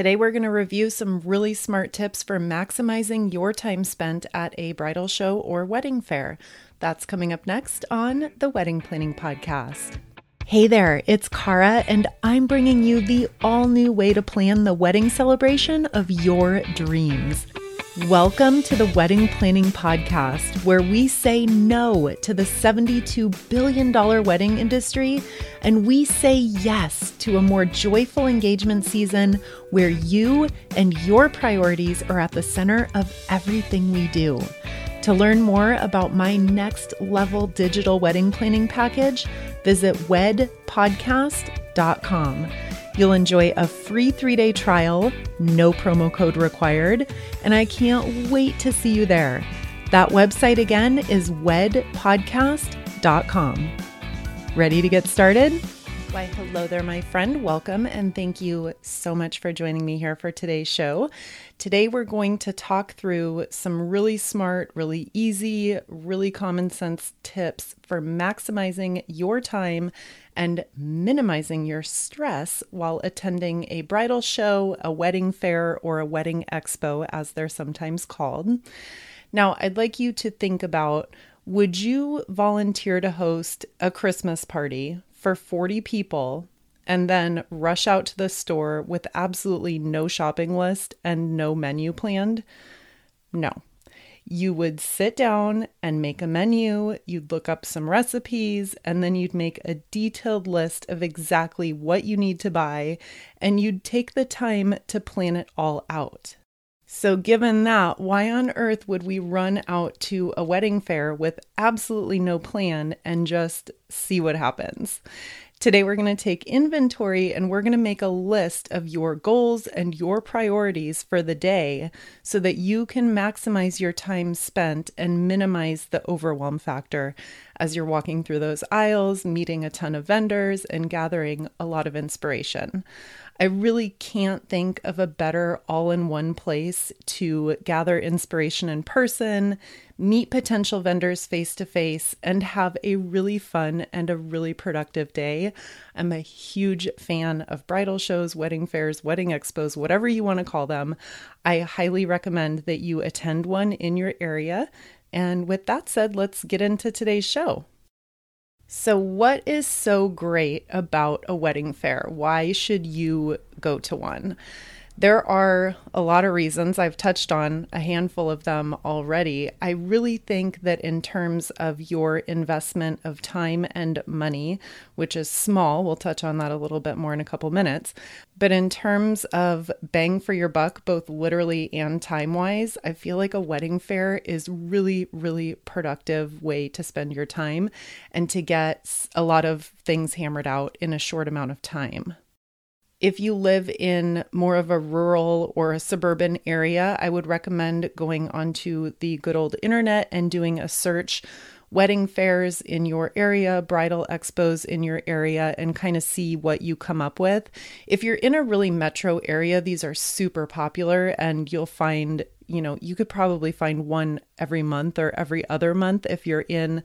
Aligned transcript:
Today, 0.00 0.16
we're 0.16 0.30
going 0.30 0.44
to 0.44 0.48
review 0.48 0.88
some 0.88 1.20
really 1.26 1.52
smart 1.52 1.92
tips 1.92 2.22
for 2.22 2.40
maximizing 2.40 3.34
your 3.34 3.52
time 3.52 3.84
spent 3.84 4.24
at 4.32 4.54
a 4.56 4.72
bridal 4.72 5.08
show 5.08 5.38
or 5.38 5.66
wedding 5.66 6.00
fair. 6.00 6.38
That's 6.78 7.04
coming 7.04 7.34
up 7.34 7.46
next 7.46 7.84
on 7.90 8.32
the 8.38 8.48
Wedding 8.48 8.80
Planning 8.80 9.12
Podcast. 9.12 9.98
Hey 10.46 10.68
there, 10.68 11.02
it's 11.04 11.28
Kara, 11.28 11.84
and 11.86 12.06
I'm 12.22 12.46
bringing 12.46 12.82
you 12.82 13.02
the 13.02 13.28
all 13.42 13.68
new 13.68 13.92
way 13.92 14.14
to 14.14 14.22
plan 14.22 14.64
the 14.64 14.72
wedding 14.72 15.10
celebration 15.10 15.84
of 15.84 16.10
your 16.10 16.62
dreams. 16.74 17.46
Welcome 18.08 18.62
to 18.64 18.76
the 18.76 18.90
Wedding 18.94 19.28
Planning 19.28 19.66
Podcast, 19.66 20.64
where 20.64 20.80
we 20.80 21.06
say 21.06 21.44
no 21.46 22.14
to 22.22 22.32
the 22.32 22.44
$72 22.44 23.48
billion 23.48 23.92
wedding 24.24 24.58
industry 24.58 25.22
and 25.62 25.86
we 25.86 26.04
say 26.04 26.34
yes 26.34 27.12
to 27.18 27.36
a 27.36 27.42
more 27.42 27.64
joyful 27.64 28.26
engagement 28.26 28.84
season 28.84 29.38
where 29.70 29.90
you 29.90 30.48
and 30.76 30.98
your 31.04 31.28
priorities 31.28 32.02
are 32.04 32.18
at 32.18 32.32
the 32.32 32.42
center 32.42 32.88
of 32.94 33.14
everything 33.28 33.92
we 33.92 34.08
do. 34.08 34.40
To 35.02 35.12
learn 35.12 35.42
more 35.42 35.74
about 35.74 36.14
my 36.14 36.36
next 36.36 36.94
level 37.00 37.46
digital 37.48 38.00
wedding 38.00 38.32
planning 38.32 38.66
package, 38.66 39.26
visit 39.62 39.94
wedpodcast.com. 39.96 42.46
You'll 43.00 43.14
enjoy 43.14 43.52
a 43.56 43.66
free 43.66 44.10
three 44.10 44.36
day 44.36 44.52
trial, 44.52 45.10
no 45.38 45.72
promo 45.72 46.12
code 46.12 46.36
required, 46.36 47.10
and 47.42 47.54
I 47.54 47.64
can't 47.64 48.30
wait 48.30 48.58
to 48.58 48.74
see 48.74 48.92
you 48.92 49.06
there. 49.06 49.42
That 49.90 50.10
website 50.10 50.58
again 50.58 50.98
is 51.08 51.30
wedpodcast.com. 51.30 53.70
Ready 54.54 54.82
to 54.82 54.88
get 54.90 55.08
started? 55.08 55.62
Why, 56.12 56.24
hello 56.24 56.66
there, 56.66 56.82
my 56.82 57.00
friend. 57.02 57.44
Welcome, 57.44 57.86
and 57.86 58.12
thank 58.12 58.40
you 58.40 58.72
so 58.82 59.14
much 59.14 59.38
for 59.38 59.52
joining 59.52 59.84
me 59.84 59.96
here 59.96 60.16
for 60.16 60.32
today's 60.32 60.66
show. 60.66 61.08
Today, 61.56 61.86
we're 61.86 62.02
going 62.02 62.36
to 62.38 62.52
talk 62.52 62.94
through 62.94 63.46
some 63.50 63.88
really 63.88 64.16
smart, 64.16 64.72
really 64.74 65.08
easy, 65.14 65.78
really 65.86 66.32
common 66.32 66.68
sense 66.68 67.12
tips 67.22 67.76
for 67.86 68.02
maximizing 68.02 69.04
your 69.06 69.40
time 69.40 69.92
and 70.34 70.64
minimizing 70.76 71.64
your 71.64 71.84
stress 71.84 72.64
while 72.72 73.00
attending 73.04 73.66
a 73.70 73.82
bridal 73.82 74.20
show, 74.20 74.76
a 74.80 74.90
wedding 74.90 75.30
fair, 75.30 75.78
or 75.80 76.00
a 76.00 76.06
wedding 76.06 76.44
expo, 76.52 77.06
as 77.10 77.32
they're 77.32 77.48
sometimes 77.48 78.04
called. 78.04 78.58
Now, 79.32 79.56
I'd 79.60 79.76
like 79.76 80.00
you 80.00 80.12
to 80.14 80.30
think 80.32 80.64
about 80.64 81.14
would 81.46 81.78
you 81.78 82.24
volunteer 82.28 83.00
to 83.00 83.12
host 83.12 83.64
a 83.78 83.92
Christmas 83.92 84.44
party 84.44 85.02
for 85.20 85.34
40 85.34 85.82
people 85.82 86.48
and 86.86 87.08
then 87.08 87.44
rush 87.50 87.86
out 87.86 88.06
to 88.06 88.16
the 88.16 88.28
store 88.28 88.82
with 88.82 89.06
absolutely 89.14 89.78
no 89.78 90.08
shopping 90.08 90.56
list 90.56 90.94
and 91.04 91.36
no 91.36 91.54
menu 91.54 91.92
planned? 91.92 92.42
No. 93.32 93.62
You 94.24 94.54
would 94.54 94.80
sit 94.80 95.16
down 95.16 95.68
and 95.82 96.00
make 96.00 96.22
a 96.22 96.26
menu, 96.26 96.98
you'd 97.04 97.32
look 97.32 97.48
up 97.48 97.66
some 97.66 97.90
recipes, 97.90 98.74
and 98.84 99.02
then 99.02 99.14
you'd 99.14 99.34
make 99.34 99.60
a 99.64 99.74
detailed 99.90 100.46
list 100.46 100.86
of 100.88 101.02
exactly 101.02 101.72
what 101.72 102.04
you 102.04 102.16
need 102.16 102.38
to 102.40 102.50
buy, 102.50 102.98
and 103.38 103.60
you'd 103.60 103.82
take 103.84 104.14
the 104.14 104.24
time 104.24 104.74
to 104.86 105.00
plan 105.00 105.36
it 105.36 105.50
all 105.56 105.84
out. 105.90 106.36
So, 106.92 107.16
given 107.16 107.62
that, 107.64 108.00
why 108.00 108.32
on 108.32 108.50
earth 108.56 108.88
would 108.88 109.04
we 109.04 109.20
run 109.20 109.62
out 109.68 109.98
to 110.00 110.34
a 110.36 110.42
wedding 110.42 110.80
fair 110.80 111.14
with 111.14 111.38
absolutely 111.56 112.18
no 112.18 112.40
plan 112.40 112.96
and 113.04 113.28
just 113.28 113.70
see 113.88 114.20
what 114.20 114.34
happens? 114.34 115.00
Today, 115.60 115.84
we're 115.84 115.94
going 115.94 116.14
to 116.14 116.20
take 116.20 116.42
inventory 116.44 117.32
and 117.32 117.48
we're 117.48 117.62
going 117.62 117.72
to 117.72 117.78
make 117.78 118.02
a 118.02 118.08
list 118.08 118.66
of 118.72 118.88
your 118.88 119.14
goals 119.14 119.68
and 119.68 119.94
your 119.94 120.20
priorities 120.20 121.02
for 121.02 121.22
the 121.22 121.34
day 121.34 121.92
so 122.24 122.40
that 122.40 122.56
you 122.56 122.86
can 122.86 123.14
maximize 123.14 123.78
your 123.78 123.92
time 123.92 124.34
spent 124.34 124.90
and 124.98 125.28
minimize 125.28 125.84
the 125.86 126.02
overwhelm 126.10 126.58
factor 126.58 127.14
as 127.60 127.76
you're 127.76 127.84
walking 127.84 128.24
through 128.24 128.40
those 128.40 128.64
aisles, 128.72 129.24
meeting 129.24 129.64
a 129.64 129.70
ton 129.70 129.94
of 129.94 130.06
vendors, 130.06 130.64
and 130.64 130.90
gathering 130.90 131.48
a 131.60 131.66
lot 131.66 131.86
of 131.86 131.94
inspiration. 131.94 132.82
I 133.42 133.44
really 133.44 133.90
can't 133.98 134.46
think 134.50 134.82
of 134.84 134.98
a 134.98 135.06
better 135.06 135.62
all 135.66 135.90
in 135.90 136.08
one 136.08 136.34
place 136.34 136.92
to 137.06 137.56
gather 137.64 137.98
inspiration 137.98 138.68
in 138.68 138.82
person, 138.82 139.56
meet 139.96 140.30
potential 140.30 140.82
vendors 140.82 141.24
face 141.24 141.54
to 141.54 141.64
face, 141.64 142.14
and 142.22 142.42
have 142.42 142.76
a 142.84 142.96
really 142.96 143.38
fun 143.38 143.86
and 143.94 144.10
a 144.10 144.16
really 144.18 144.52
productive 144.52 145.14
day. 145.14 145.54
I'm 145.94 146.12
a 146.12 146.18
huge 146.18 146.86
fan 146.98 147.40
of 147.42 147.66
bridal 147.66 147.96
shows, 147.96 148.36
wedding 148.36 148.66
fairs, 148.66 149.02
wedding 149.02 149.30
expos, 149.30 149.74
whatever 149.74 150.06
you 150.06 150.22
want 150.22 150.40
to 150.40 150.44
call 150.44 150.66
them. 150.66 150.94
I 151.42 151.60
highly 151.60 152.04
recommend 152.04 152.60
that 152.60 152.80
you 152.80 153.00
attend 153.00 153.46
one 153.46 153.72
in 153.72 153.96
your 153.96 154.12
area. 154.20 154.70
And 155.14 155.48
with 155.48 155.64
that 155.64 155.88
said, 155.88 156.14
let's 156.14 156.44
get 156.44 156.60
into 156.60 156.92
today's 156.92 157.24
show. 157.24 157.64
So, 158.72 158.96
what 158.96 159.42
is 159.46 159.66
so 159.66 160.08
great 160.08 160.64
about 160.70 161.24
a 161.28 161.34
wedding 161.34 161.72
fair? 161.72 162.06
Why 162.08 162.52
should 162.52 162.86
you 162.86 163.38
go 163.60 163.80
to 163.80 163.96
one? 163.96 164.36
There 165.00 165.26
are 165.26 165.76
a 165.94 166.02
lot 166.02 166.26
of 166.26 166.34
reasons. 166.34 166.78
I've 166.78 166.98
touched 166.98 167.32
on 167.32 167.68
a 167.72 167.80
handful 167.80 168.30
of 168.30 168.44
them 168.44 168.76
already. 168.84 169.50
I 169.62 169.70
really 169.70 170.18
think 170.18 170.60
that, 170.60 170.78
in 170.82 171.00
terms 171.00 171.48
of 171.52 171.90
your 171.90 172.18
investment 172.18 173.00
of 173.02 173.22
time 173.22 173.64
and 173.70 174.02
money, 174.04 174.60
which 174.96 175.16
is 175.16 175.30
small, 175.30 175.84
we'll 175.84 175.96
touch 175.96 176.22
on 176.22 176.36
that 176.36 176.52
a 176.52 176.58
little 176.58 176.80
bit 176.80 176.98
more 176.98 177.14
in 177.14 177.20
a 177.20 177.24
couple 177.24 177.50
minutes. 177.50 177.94
But 178.36 178.52
in 178.52 178.68
terms 178.68 179.24
of 179.24 179.70
bang 179.80 180.20
for 180.20 180.34
your 180.34 180.50
buck, 180.50 180.84
both 180.84 181.08
literally 181.08 181.72
and 181.72 182.02
time 182.02 182.34
wise, 182.34 182.76
I 182.84 182.92
feel 182.92 183.16
like 183.16 183.32
a 183.32 183.40
wedding 183.40 183.78
fair 183.78 184.18
is 184.26 184.50
really, 184.50 185.08
really 185.12 185.54
productive 185.54 186.42
way 186.42 186.68
to 186.68 186.82
spend 186.82 187.14
your 187.14 187.24
time 187.24 187.70
and 188.12 188.28
to 188.28 188.42
get 188.42 189.08
a 189.14 189.22
lot 189.22 189.46
of 189.46 189.64
things 189.64 190.14
hammered 190.14 190.46
out 190.46 190.76
in 190.78 190.92
a 190.92 190.98
short 190.98 191.26
amount 191.26 191.52
of 191.52 191.62
time. 191.62 192.16
If 193.00 193.18
you 193.18 193.34
live 193.34 193.70
in 193.78 194.24
more 194.30 194.56
of 194.56 194.70
a 194.70 194.78
rural 194.78 195.54
or 195.56 195.72
a 195.72 195.80
suburban 195.80 196.38
area, 196.44 196.98
I 197.00 197.08
would 197.08 197.26
recommend 197.26 197.90
going 197.96 198.28
onto 198.28 198.92
the 199.00 199.16
good 199.16 199.36
old 199.36 199.56
internet 199.62 200.08
and 200.12 200.30
doing 200.30 200.60
a 200.60 200.68
search 200.68 201.22
wedding 201.70 202.06
fairs 202.06 202.60
in 202.60 202.84
your 202.84 203.12
area, 203.16 203.62
bridal 203.62 204.06
expos 204.10 204.66
in 204.66 204.82
your 204.82 205.00
area, 205.06 205.54
and 205.56 205.74
kind 205.74 205.96
of 205.96 206.02
see 206.02 206.36
what 206.36 206.60
you 206.60 206.76
come 206.76 207.00
up 207.00 207.18
with. 207.18 207.48
If 207.86 208.04
you're 208.04 208.16
in 208.16 208.34
a 208.34 208.42
really 208.42 208.70
metro 208.70 209.18
area, 209.24 209.62
these 209.62 209.82
are 209.82 209.94
super 209.94 210.46
popular, 210.46 211.14
and 211.16 211.50
you'll 211.50 211.64
find, 211.64 212.24
you 212.48 212.60
know, 212.60 212.76
you 212.82 212.94
could 212.96 213.08
probably 213.08 213.52
find 213.52 213.86
one 213.86 214.20
every 214.38 214.62
month 214.62 214.98
or 214.98 215.14
every 215.18 215.48
other 215.48 215.74
month 215.74 216.04
if 216.04 216.26
you're 216.26 216.42
in 216.42 216.82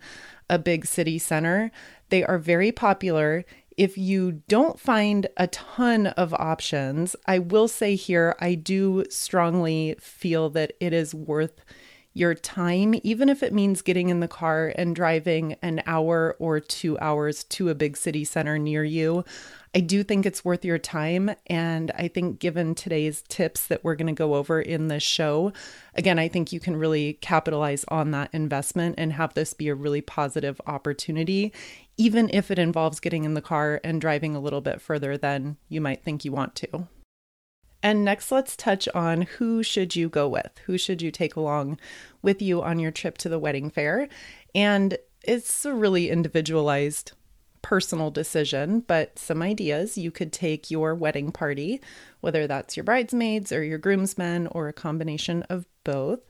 a 0.49 0.59
big 0.59 0.85
city 0.85 1.17
center. 1.17 1.71
They 2.09 2.23
are 2.23 2.37
very 2.37 2.71
popular 2.71 3.43
if 3.77 3.97
you 3.97 4.43
don't 4.47 4.79
find 4.79 5.27
a 5.37 5.47
ton 5.47 6.07
of 6.07 6.33
options, 6.33 7.15
I 7.25 7.39
will 7.39 7.67
say 7.67 7.95
here, 7.95 8.35
I 8.39 8.55
do 8.55 9.05
strongly 9.09 9.95
feel 9.99 10.49
that 10.51 10.73
it 10.79 10.93
is 10.93 11.13
worth 11.13 11.61
your 12.13 12.33
time, 12.33 12.95
even 13.03 13.27
if 13.27 13.43
it 13.43 13.53
means 13.53 13.81
getting 13.81 14.07
in 14.07 14.21
the 14.21 14.27
car 14.27 14.73
and 14.77 14.95
driving 14.95 15.57
an 15.61 15.83
hour 15.85 16.37
or 16.39 16.61
two 16.61 16.97
hours 16.99 17.43
to 17.43 17.67
a 17.67 17.75
big 17.75 17.97
city 17.97 18.23
center 18.23 18.57
near 18.57 18.85
you. 18.85 19.25
I 19.75 19.81
do 19.81 20.03
think 20.03 20.25
it's 20.25 20.45
worth 20.45 20.63
your 20.63 20.77
time. 20.77 21.35
And 21.47 21.91
I 21.91 22.07
think, 22.07 22.39
given 22.39 22.73
today's 22.73 23.21
tips 23.27 23.67
that 23.67 23.83
we're 23.83 23.95
going 23.95 24.07
to 24.07 24.13
go 24.13 24.35
over 24.35 24.61
in 24.61 24.87
this 24.87 25.03
show, 25.03 25.51
again, 25.93 26.17
I 26.17 26.29
think 26.29 26.53
you 26.53 26.61
can 26.61 26.77
really 26.77 27.15
capitalize 27.15 27.83
on 27.89 28.11
that 28.11 28.29
investment 28.31 28.95
and 28.97 29.11
have 29.11 29.33
this 29.33 29.53
be 29.53 29.67
a 29.67 29.75
really 29.75 29.99
positive 29.99 30.61
opportunity, 30.65 31.51
even 31.97 32.29
if 32.33 32.51
it 32.51 32.59
involves 32.59 32.99
getting 32.99 33.23
in 33.23 33.33
the 33.33 33.41
car 33.41 33.79
and 33.83 34.01
driving 34.01 34.35
a 34.35 34.39
little 34.39 34.61
bit 34.61 34.81
further 34.81 35.17
than 35.17 35.57
you 35.69 35.79
might 35.81 36.03
think 36.03 36.25
you 36.25 36.31
want 36.31 36.55
to. 36.55 36.87
And 37.81 38.03
next, 38.03 38.31
let's 38.31 38.55
touch 38.55 38.87
on 38.95 39.23
who 39.23 39.61
should 39.61 39.95
you 39.95 40.09
go 40.09 40.27
with? 40.27 40.59
Who 40.65 40.77
should 40.77 41.01
you 41.01 41.11
take 41.11 41.35
along 41.35 41.79
with 42.21 42.41
you 42.41 42.61
on 42.63 42.79
your 42.79 42.91
trip 42.91 43.17
to 43.19 43.29
the 43.29 43.37
wedding 43.37 43.69
fair? 43.69 44.09
And 44.55 44.97
it's 45.23 45.65
a 45.65 45.73
really 45.73 46.09
individualized 46.09 47.11
personal 47.61 48.11
decision, 48.11 48.79
but 48.81 49.17
some 49.17 49.41
ideas 49.41 49.97
you 49.97 50.11
could 50.11 50.31
take 50.31 50.71
your 50.71 50.95
wedding 50.95 51.31
party, 51.31 51.81
whether 52.21 52.47
that's 52.47 52.75
your 52.75 52.83
bridesmaids 52.83 53.51
or 53.51 53.63
your 53.63 53.77
groomsmen 53.77 54.47
or 54.47 54.67
a 54.67 54.73
combination 54.73 55.43
of 55.43 55.65
both. 55.83 56.21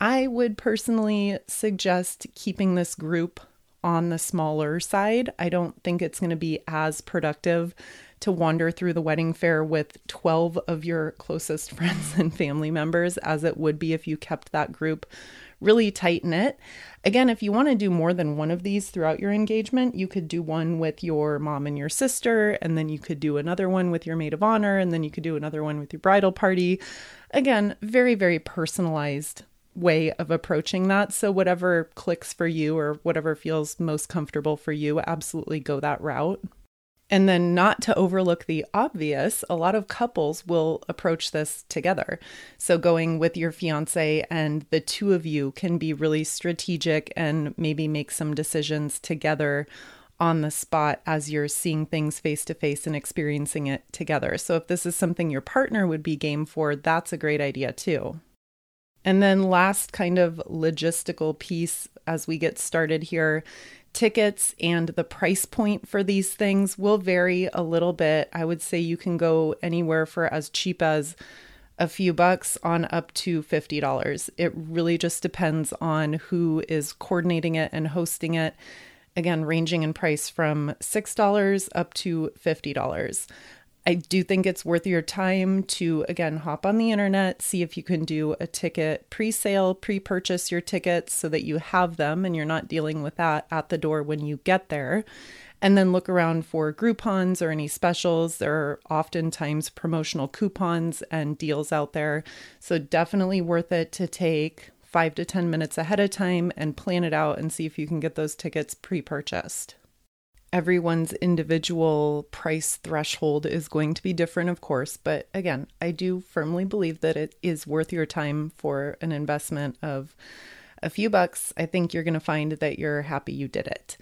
I 0.00 0.26
would 0.26 0.58
personally 0.58 1.38
suggest 1.46 2.26
keeping 2.34 2.74
this 2.74 2.94
group 2.94 3.40
on 3.84 4.08
the 4.08 4.18
smaller 4.18 4.80
side. 4.80 5.30
I 5.38 5.48
don't 5.48 5.80
think 5.84 6.02
it's 6.02 6.18
going 6.18 6.30
to 6.30 6.36
be 6.36 6.60
as 6.66 7.02
productive 7.02 7.74
to 8.20 8.32
wander 8.32 8.70
through 8.70 8.94
the 8.94 9.02
wedding 9.02 9.34
fair 9.34 9.62
with 9.62 10.04
12 10.06 10.58
of 10.66 10.84
your 10.84 11.12
closest 11.12 11.70
friends 11.76 12.14
and 12.16 12.34
family 12.34 12.70
members 12.70 13.18
as 13.18 13.44
it 13.44 13.58
would 13.58 13.78
be 13.78 13.92
if 13.92 14.08
you 14.08 14.16
kept 14.16 14.50
that 14.50 14.72
group 14.72 15.06
really 15.60 15.90
tight 15.90 16.24
knit. 16.24 16.58
Again, 17.04 17.28
if 17.28 17.42
you 17.42 17.52
want 17.52 17.68
to 17.68 17.74
do 17.74 17.90
more 17.90 18.12
than 18.12 18.36
one 18.36 18.50
of 18.50 18.62
these 18.62 18.90
throughout 18.90 19.20
your 19.20 19.32
engagement, 19.32 19.94
you 19.94 20.06
could 20.06 20.28
do 20.28 20.42
one 20.42 20.78
with 20.78 21.02
your 21.02 21.38
mom 21.38 21.66
and 21.66 21.78
your 21.78 21.88
sister, 21.88 22.52
and 22.62 22.76
then 22.76 22.88
you 22.88 22.98
could 22.98 23.20
do 23.20 23.36
another 23.36 23.68
one 23.68 23.90
with 23.90 24.06
your 24.06 24.16
maid 24.16 24.34
of 24.34 24.42
honor, 24.42 24.78
and 24.78 24.92
then 24.92 25.02
you 25.02 25.10
could 25.10 25.22
do 25.22 25.36
another 25.36 25.62
one 25.62 25.78
with 25.78 25.92
your 25.92 26.00
bridal 26.00 26.32
party. 26.32 26.80
Again, 27.30 27.76
very, 27.82 28.14
very 28.14 28.38
personalized 28.38 29.44
way 29.74 30.12
of 30.12 30.30
approaching 30.30 30.88
that. 30.88 31.12
So, 31.12 31.30
whatever 31.30 31.90
clicks 31.94 32.32
for 32.32 32.46
you 32.46 32.76
or 32.78 33.00
whatever 33.02 33.34
feels 33.34 33.78
most 33.80 34.08
comfortable 34.08 34.56
for 34.56 34.72
you, 34.72 35.00
absolutely 35.00 35.60
go 35.60 35.80
that 35.80 36.00
route. 36.00 36.42
And 37.10 37.28
then, 37.28 37.54
not 37.54 37.82
to 37.82 37.94
overlook 37.96 38.46
the 38.46 38.64
obvious, 38.72 39.44
a 39.50 39.56
lot 39.56 39.74
of 39.74 39.88
couples 39.88 40.46
will 40.46 40.82
approach 40.88 41.30
this 41.32 41.64
together. 41.68 42.18
So, 42.56 42.78
going 42.78 43.18
with 43.18 43.36
your 43.36 43.52
fiance 43.52 44.24
and 44.30 44.64
the 44.70 44.80
two 44.80 45.12
of 45.12 45.26
you 45.26 45.52
can 45.52 45.78
be 45.78 45.92
really 45.92 46.24
strategic 46.24 47.12
and 47.16 47.56
maybe 47.58 47.88
make 47.88 48.10
some 48.10 48.34
decisions 48.34 48.98
together 48.98 49.66
on 50.18 50.40
the 50.40 50.50
spot 50.50 51.02
as 51.06 51.30
you're 51.30 51.48
seeing 51.48 51.84
things 51.84 52.20
face 52.20 52.44
to 52.46 52.54
face 52.54 52.86
and 52.86 52.96
experiencing 52.96 53.66
it 53.66 53.84
together. 53.92 54.38
So, 54.38 54.56
if 54.56 54.68
this 54.68 54.86
is 54.86 54.96
something 54.96 55.30
your 55.30 55.40
partner 55.42 55.86
would 55.86 56.02
be 56.02 56.16
game 56.16 56.46
for, 56.46 56.74
that's 56.74 57.12
a 57.12 57.18
great 57.18 57.40
idea 57.40 57.72
too. 57.72 58.20
And 59.04 59.22
then, 59.22 59.42
last 59.42 59.92
kind 59.92 60.18
of 60.18 60.42
logistical 60.48 61.38
piece 61.38 61.88
as 62.06 62.26
we 62.26 62.38
get 62.38 62.58
started 62.58 63.04
here 63.04 63.44
tickets 63.94 64.54
and 64.60 64.88
the 64.90 65.04
price 65.04 65.46
point 65.46 65.88
for 65.88 66.02
these 66.02 66.34
things 66.34 66.76
will 66.76 66.98
vary 66.98 67.48
a 67.54 67.62
little 67.62 67.94
bit. 67.94 68.28
I 68.32 68.44
would 68.44 68.60
say 68.60 68.78
you 68.78 68.98
can 68.98 69.16
go 69.16 69.54
anywhere 69.62 70.04
for 70.04 70.26
as 70.26 70.50
cheap 70.50 70.82
as 70.82 71.16
a 71.78 71.88
few 71.88 72.12
bucks 72.12 72.58
on 72.62 72.86
up 72.90 73.12
to 73.14 73.42
$50. 73.42 74.30
It 74.36 74.52
really 74.54 74.98
just 74.98 75.22
depends 75.22 75.72
on 75.80 76.14
who 76.14 76.62
is 76.68 76.92
coordinating 76.92 77.54
it 77.54 77.70
and 77.72 77.88
hosting 77.88 78.34
it. 78.34 78.54
Again, 79.16 79.44
ranging 79.44 79.82
in 79.82 79.94
price 79.94 80.28
from 80.28 80.74
$6 80.80 81.68
up 81.74 81.94
to 81.94 82.30
$50. 82.38 83.26
I 83.86 83.94
do 83.94 84.22
think 84.22 84.46
it's 84.46 84.64
worth 84.64 84.86
your 84.86 85.02
time 85.02 85.62
to, 85.64 86.06
again, 86.08 86.38
hop 86.38 86.64
on 86.64 86.78
the 86.78 86.90
internet, 86.90 87.42
see 87.42 87.60
if 87.60 87.76
you 87.76 87.82
can 87.82 88.06
do 88.06 88.34
a 88.40 88.46
ticket 88.46 89.10
pre 89.10 89.30
sale, 89.30 89.74
pre 89.74 90.00
purchase 90.00 90.50
your 90.50 90.62
tickets 90.62 91.12
so 91.12 91.28
that 91.28 91.44
you 91.44 91.58
have 91.58 91.98
them 91.98 92.24
and 92.24 92.34
you're 92.34 92.46
not 92.46 92.66
dealing 92.66 93.02
with 93.02 93.16
that 93.16 93.46
at 93.50 93.68
the 93.68 93.76
door 93.76 94.02
when 94.02 94.24
you 94.24 94.38
get 94.44 94.70
there. 94.70 95.04
And 95.60 95.76
then 95.76 95.92
look 95.92 96.08
around 96.08 96.46
for 96.46 96.72
Groupons 96.72 97.42
or 97.42 97.50
any 97.50 97.68
specials. 97.68 98.38
There 98.38 98.54
are 98.54 98.80
oftentimes 98.88 99.68
promotional 99.68 100.28
coupons 100.28 101.02
and 101.10 101.36
deals 101.36 101.70
out 101.70 101.92
there. 101.92 102.24
So, 102.60 102.78
definitely 102.78 103.42
worth 103.42 103.70
it 103.70 103.92
to 103.92 104.06
take 104.06 104.70
five 104.82 105.14
to 105.16 105.26
10 105.26 105.50
minutes 105.50 105.76
ahead 105.76 106.00
of 106.00 106.08
time 106.08 106.52
and 106.56 106.76
plan 106.76 107.04
it 107.04 107.12
out 107.12 107.38
and 107.38 107.52
see 107.52 107.66
if 107.66 107.78
you 107.78 107.86
can 107.86 108.00
get 108.00 108.14
those 108.14 108.34
tickets 108.34 108.72
pre 108.72 109.02
purchased 109.02 109.74
everyone's 110.54 111.12
individual 111.14 112.28
price 112.30 112.76
threshold 112.76 113.44
is 113.44 113.66
going 113.66 113.92
to 113.92 114.02
be 114.04 114.12
different, 114.12 114.48
of 114.48 114.60
course. 114.60 114.96
But 114.96 115.28
again, 115.34 115.66
I 115.82 115.90
do 115.90 116.20
firmly 116.20 116.64
believe 116.64 117.00
that 117.00 117.16
it 117.16 117.34
is 117.42 117.66
worth 117.66 117.92
your 117.92 118.06
time 118.06 118.52
for 118.56 118.96
an 119.00 119.10
investment 119.10 119.76
of 119.82 120.14
a 120.80 120.88
few 120.88 121.10
bucks. 121.10 121.52
I 121.56 121.66
think 121.66 121.92
you're 121.92 122.04
going 122.04 122.14
to 122.14 122.20
find 122.20 122.52
that 122.52 122.78
you're 122.78 123.02
happy 123.02 123.32
you 123.32 123.48
did 123.48 123.66
it. 123.66 123.96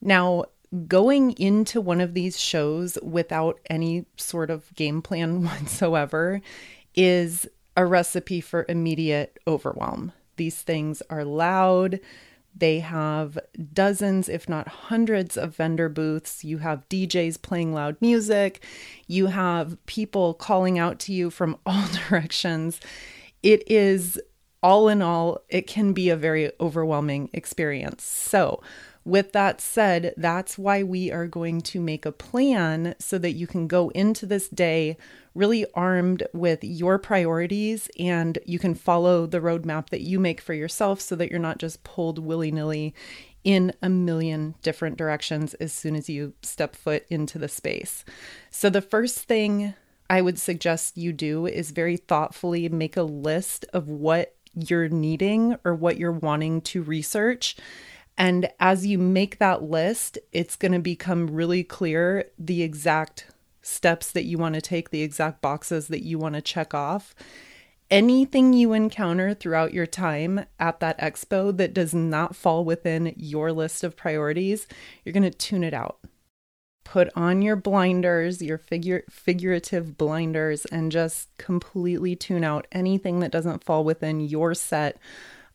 Now, 0.00 0.44
going 0.86 1.32
into 1.32 1.80
one 1.80 2.00
of 2.00 2.14
these 2.14 2.38
shows 2.38 2.96
without 3.02 3.58
any 3.68 4.04
sort 4.16 4.48
of 4.48 4.72
game 4.76 5.02
plan 5.02 5.42
whatsoever 5.44 6.40
is 6.94 7.48
a 7.76 7.84
recipe 7.84 8.40
for 8.40 8.64
immediate 8.68 9.40
overwhelm. 9.48 10.12
These 10.36 10.62
things 10.62 11.02
are 11.10 11.24
loud, 11.24 11.98
they 12.58 12.80
have 12.80 13.38
dozens, 13.72 14.28
if 14.28 14.48
not 14.48 14.68
hundreds, 14.68 15.36
of 15.36 15.54
vendor 15.54 15.88
booths. 15.88 16.42
You 16.42 16.58
have 16.58 16.88
DJs 16.88 17.42
playing 17.42 17.74
loud 17.74 17.96
music. 18.00 18.64
You 19.06 19.26
have 19.26 19.84
people 19.86 20.34
calling 20.34 20.78
out 20.78 20.98
to 21.00 21.12
you 21.12 21.30
from 21.30 21.58
all 21.66 21.86
directions. 22.08 22.80
It 23.42 23.70
is 23.70 24.18
all 24.62 24.88
in 24.88 25.02
all, 25.02 25.42
it 25.48 25.66
can 25.66 25.92
be 25.92 26.08
a 26.08 26.16
very 26.16 26.50
overwhelming 26.58 27.30
experience. 27.32 28.02
So, 28.02 28.60
with 29.04 29.30
that 29.32 29.60
said, 29.60 30.12
that's 30.16 30.58
why 30.58 30.82
we 30.82 31.12
are 31.12 31.28
going 31.28 31.60
to 31.60 31.80
make 31.80 32.04
a 32.04 32.10
plan 32.10 32.96
so 32.98 33.18
that 33.18 33.34
you 33.34 33.46
can 33.46 33.68
go 33.68 33.90
into 33.90 34.26
this 34.26 34.48
day 34.48 34.96
really 35.36 35.66
armed 35.74 36.26
with 36.32 36.64
your 36.64 36.98
priorities 36.98 37.88
and 37.98 38.38
you 38.46 38.58
can 38.58 38.74
follow 38.74 39.26
the 39.26 39.40
roadmap 39.40 39.90
that 39.90 40.00
you 40.00 40.18
make 40.18 40.40
for 40.40 40.54
yourself 40.54 41.00
so 41.00 41.14
that 41.14 41.30
you're 41.30 41.38
not 41.38 41.58
just 41.58 41.84
pulled 41.84 42.18
willy 42.18 42.50
nilly 42.50 42.94
in 43.44 43.72
a 43.82 43.88
million 43.88 44.54
different 44.62 44.96
directions 44.96 45.54
as 45.54 45.72
soon 45.72 45.94
as 45.94 46.08
you 46.08 46.32
step 46.42 46.74
foot 46.74 47.04
into 47.08 47.38
the 47.38 47.48
space. 47.48 48.04
So, 48.50 48.68
the 48.68 48.82
first 48.82 49.20
thing 49.20 49.74
I 50.10 50.20
would 50.20 50.38
suggest 50.38 50.96
you 50.96 51.12
do 51.12 51.46
is 51.46 51.70
very 51.70 51.96
thoughtfully 51.96 52.68
make 52.68 52.96
a 52.96 53.02
list 53.02 53.64
of 53.72 53.88
what 53.88 54.34
you're 54.54 54.88
needing 54.88 55.56
or 55.64 55.74
what 55.74 55.98
you're 55.98 56.10
wanting 56.10 56.62
to 56.62 56.82
research 56.82 57.56
and 58.18 58.48
as 58.58 58.86
you 58.86 58.98
make 58.98 59.38
that 59.38 59.62
list, 59.62 60.18
it's 60.32 60.56
going 60.56 60.72
to 60.72 60.78
become 60.78 61.26
really 61.26 61.62
clear 61.62 62.30
the 62.38 62.62
exact 62.62 63.26
steps 63.66 64.12
that 64.12 64.24
you 64.24 64.38
want 64.38 64.54
to 64.54 64.60
take, 64.60 64.90
the 64.90 65.02
exact 65.02 65.42
boxes 65.42 65.88
that 65.88 66.04
you 66.04 66.18
want 66.18 66.34
to 66.34 66.40
check 66.40 66.72
off. 66.72 67.14
Anything 67.90 68.52
you 68.52 68.72
encounter 68.72 69.34
throughout 69.34 69.72
your 69.72 69.86
time 69.86 70.44
at 70.58 70.80
that 70.80 70.98
expo 70.98 71.56
that 71.56 71.74
does 71.74 71.94
not 71.94 72.34
fall 72.34 72.64
within 72.64 73.12
your 73.16 73.52
list 73.52 73.84
of 73.84 73.96
priorities, 73.96 74.66
you're 75.04 75.12
going 75.12 75.22
to 75.22 75.30
tune 75.30 75.62
it 75.62 75.74
out. 75.74 75.98
Put 76.84 77.10
on 77.16 77.42
your 77.42 77.56
blinders, 77.56 78.40
your 78.40 78.58
figure 78.58 79.04
figurative 79.10 79.98
blinders 79.98 80.64
and 80.66 80.92
just 80.92 81.36
completely 81.36 82.14
tune 82.14 82.44
out 82.44 82.66
anything 82.70 83.20
that 83.20 83.32
doesn't 83.32 83.64
fall 83.64 83.82
within 83.82 84.20
your 84.20 84.54
set 84.54 84.96